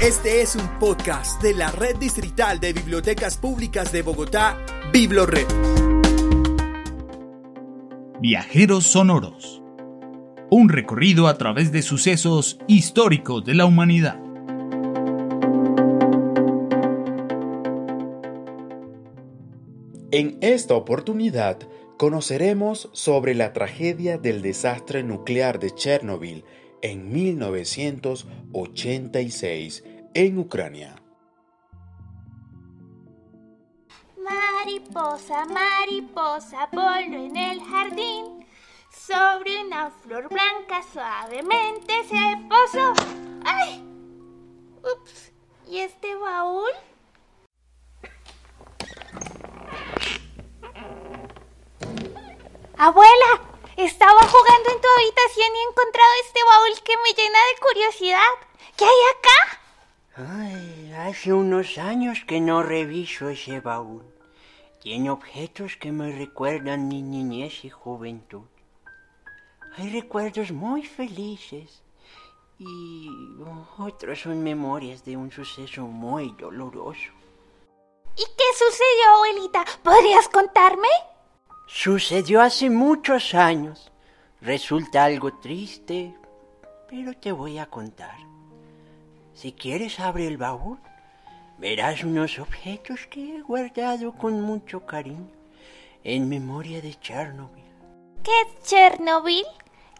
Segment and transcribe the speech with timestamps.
[0.00, 4.58] Este es un podcast de la Red Distrital de Bibliotecas Públicas de Bogotá,
[4.92, 5.46] BibloRed.
[8.20, 9.62] Viajeros Sonoros.
[10.50, 14.20] Un recorrido a través de sucesos históricos de la humanidad.
[20.10, 21.58] En esta oportunidad
[21.96, 26.44] conoceremos sobre la tragedia del desastre nuclear de Chernobyl
[26.84, 30.94] en 1986 en Ucrania.
[34.18, 38.46] Mariposa, mariposa, voló en el jardín.
[38.90, 42.92] Sobre una flor blanca suavemente se posó.
[43.46, 43.82] ¡Ay!
[44.82, 45.32] Ups.
[45.66, 46.68] ¿Y este baúl?
[52.76, 53.40] Abuela,
[53.76, 58.32] estaba jugando en tu habitación y he encontrado este baúl que me llena de curiosidad.
[58.76, 59.60] ¿Qué hay acá?
[60.16, 64.04] Ay, hace unos años que no reviso ese baúl.
[64.80, 68.44] Tiene objetos que me recuerdan mi niñez y juventud.
[69.76, 71.82] Hay recuerdos muy felices
[72.58, 73.08] y
[73.78, 77.10] otros son memorias de un suceso muy doloroso.
[78.16, 79.64] ¿Y qué sucedió, abuelita?
[79.82, 80.88] ¿Podrías contarme?
[81.66, 83.90] Sucedió hace muchos años.
[84.40, 86.14] Resulta algo triste,
[86.88, 88.16] pero te voy a contar.
[89.32, 90.78] Si quieres, abre el baúl.
[91.58, 95.30] Verás unos objetos que he guardado con mucho cariño
[96.02, 97.64] en memoria de Chernobyl.
[98.22, 99.44] ¿Qué es Chernobyl?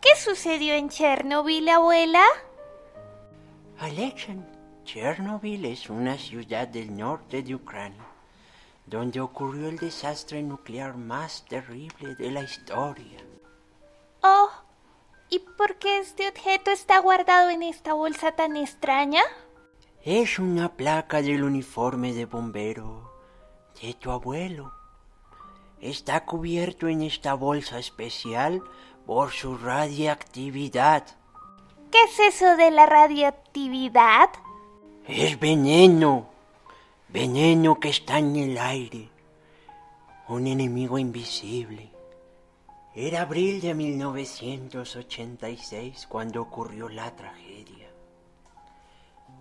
[0.00, 2.24] ¿Qué sucedió en Chernobyl, abuela?
[3.78, 4.34] Alexa,
[4.84, 8.04] Chernobyl es una ciudad del norte de Ucrania,
[8.86, 13.18] donde ocurrió el desastre nuclear más terrible de la historia.
[14.22, 14.50] Oh,
[15.30, 19.22] ¿y por qué este objeto está guardado en esta bolsa tan extraña?
[20.02, 23.10] Es una placa del uniforme de bombero
[23.80, 24.72] de tu abuelo.
[25.80, 28.62] Está cubierto en esta bolsa especial
[29.06, 31.06] por su radiactividad.
[31.90, 34.30] ¿Qué es eso de la radioactividad?
[35.06, 36.28] Es veneno,
[37.14, 39.08] veneno que está en el aire,
[40.26, 41.92] un enemigo invisible.
[42.92, 47.88] Era abril de 1986 cuando ocurrió la tragedia.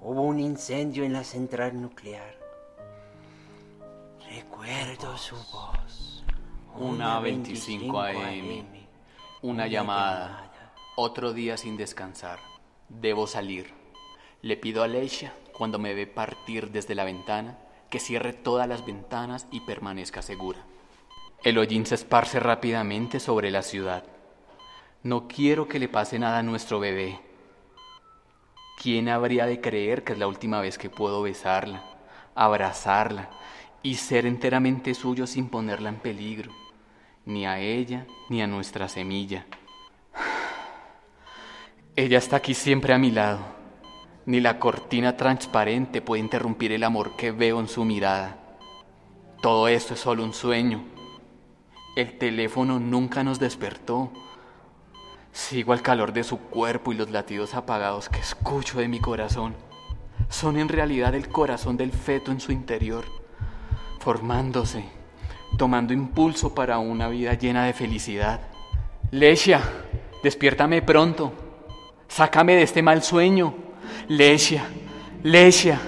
[0.01, 2.37] Hubo un incendio en la central nuclear.
[4.29, 6.23] Recuerdo su voz.
[6.77, 8.67] Una 25 AM.
[9.41, 10.53] Una llamada.
[10.95, 12.37] Otro día sin descansar.
[12.87, 13.73] Debo salir.
[14.43, 17.57] Le pido a Leisha, cuando me ve partir desde la ventana,
[17.93, 20.65] que cierre todas las ventanas y permanezca segura.
[21.43, 24.03] El hollín se esparce rápidamente sobre la ciudad.
[25.03, 27.19] No quiero que le pase nada a nuestro bebé.
[28.81, 31.83] ¿Quién habría de creer que es la última vez que puedo besarla,
[32.33, 33.29] abrazarla
[33.83, 36.51] y ser enteramente suyo sin ponerla en peligro,
[37.27, 39.45] ni a ella ni a nuestra semilla?
[41.95, 43.62] Ella está aquí siempre a mi lado.
[44.25, 48.37] Ni la cortina transparente puede interrumpir el amor que veo en su mirada.
[49.41, 50.81] Todo esto es solo un sueño.
[51.97, 54.11] El teléfono nunca nos despertó.
[55.33, 59.55] Sigo al calor de su cuerpo y los latidos apagados que escucho de mi corazón.
[60.29, 63.03] Son en realidad el corazón del feto en su interior,
[63.99, 64.85] formándose,
[65.57, 68.39] tomando impulso para una vida llena de felicidad.
[69.11, 69.61] Lesia,
[70.23, 71.33] despiértame pronto.
[72.07, 73.62] Sácame de este mal sueño.
[74.07, 74.65] Lesia,
[75.23, 75.79] Lesia,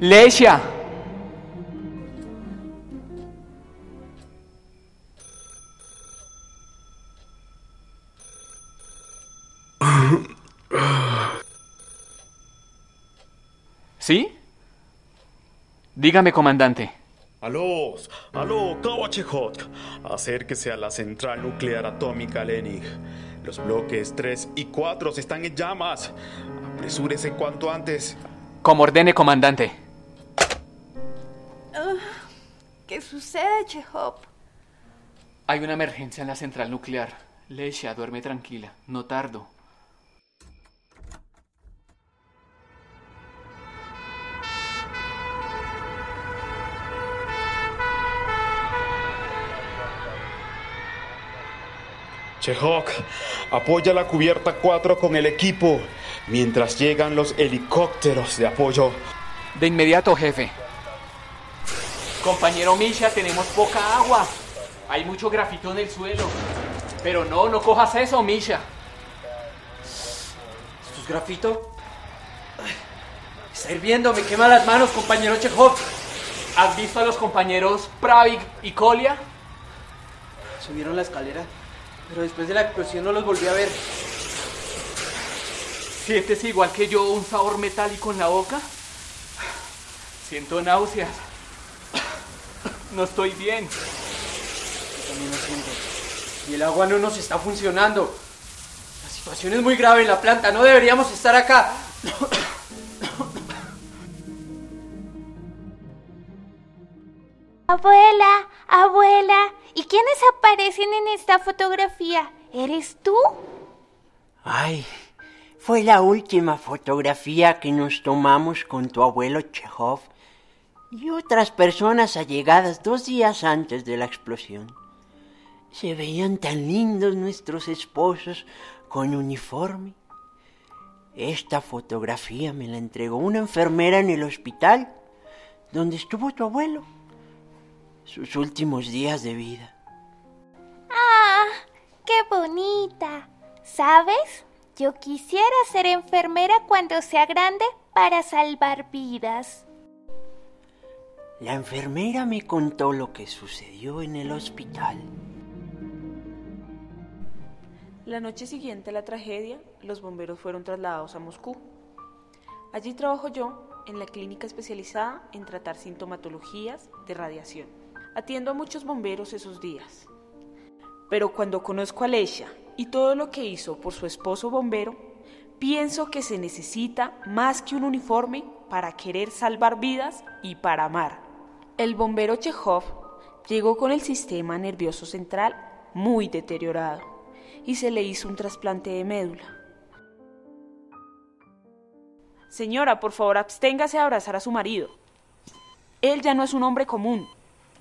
[0.00, 0.60] Lesia.
[13.98, 14.26] ¿Sí?
[15.94, 16.90] Dígame, comandante.
[17.42, 17.94] Aló,
[18.32, 19.68] aló, Kawachehot.
[20.04, 22.82] Acérquese a la central nuclear atómica Lenin.
[23.48, 26.12] Los bloques 3 y 4 están en llamas.
[26.74, 28.14] Apresúrese cuanto antes.
[28.60, 29.72] Como ordene, comandante.
[32.86, 34.16] ¿Qué sucede, Chekhov?
[35.46, 37.16] Hay una emergencia en la central nuclear.
[37.48, 38.72] Leisha, duerme tranquila.
[38.86, 39.46] No tardo.
[52.48, 52.88] Chehok,
[53.50, 55.82] apoya la cubierta 4 con el equipo
[56.28, 58.90] mientras llegan los helicópteros de apoyo.
[59.56, 60.50] De inmediato, jefe.
[62.24, 64.26] Compañero Misha, tenemos poca agua.
[64.88, 66.24] Hay mucho grafito en el suelo.
[67.02, 68.60] Pero no, no cojas eso, Misha.
[69.84, 71.70] ¿Esto es grafito?
[73.52, 75.76] Está hirviendo, me quema las manos, compañero Chekhov.
[76.56, 79.18] ¿Has visto a los compañeros Pravik y Kolia?
[80.66, 81.44] Subieron la escalera,
[82.08, 83.68] pero después de la explosión no los volví a ver.
[86.06, 88.60] ¿Sientes igual que yo un sabor metálico en la boca?
[90.28, 91.10] Siento náuseas.
[92.94, 93.68] No estoy bien.
[93.68, 95.70] Yo también lo siento.
[96.48, 98.14] Y el agua no nos está funcionando.
[99.04, 101.72] La situación es muy grave en la planta, no deberíamos estar acá.
[107.66, 112.30] Abuela, abuela, ¿y quiénes aparecen en esta fotografía?
[112.52, 113.14] ¿Eres tú?
[114.44, 114.84] Ay,
[115.58, 120.00] fue la última fotografía que nos tomamos con tu abuelo Chekhov
[120.90, 124.74] y otras personas allegadas dos días antes de la explosión.
[125.72, 128.46] Se veían tan lindos nuestros esposos
[128.88, 129.94] con uniforme.
[131.14, 134.92] Esta fotografía me la entregó una enfermera en el hospital
[135.72, 136.84] donde estuvo tu abuelo
[138.08, 139.74] sus últimos días de vida.
[140.90, 141.44] ¡Ah!
[142.06, 143.28] ¡Qué bonita!
[143.62, 144.46] ¿Sabes?
[144.76, 149.66] Yo quisiera ser enfermera cuando sea grande para salvar vidas.
[151.40, 154.98] La enfermera me contó lo que sucedió en el hospital.
[158.06, 161.58] La noche siguiente a la tragedia, los bomberos fueron trasladados a Moscú.
[162.72, 167.87] Allí trabajo yo en la clínica especializada en tratar sintomatologías de radiación.
[168.18, 170.08] Atiendo a muchos bomberos esos días.
[171.08, 174.96] Pero cuando conozco a Leisha y todo lo que hizo por su esposo bombero,
[175.60, 181.20] pienso que se necesita más que un uniforme para querer salvar vidas y para amar.
[181.76, 182.82] El bombero Chekhov
[183.46, 185.54] llegó con el sistema nervioso central
[185.94, 187.02] muy deteriorado
[187.66, 189.56] y se le hizo un trasplante de médula.
[192.48, 194.88] Señora, por favor, absténgase de abrazar a su marido.
[196.02, 197.28] Él ya no es un hombre común,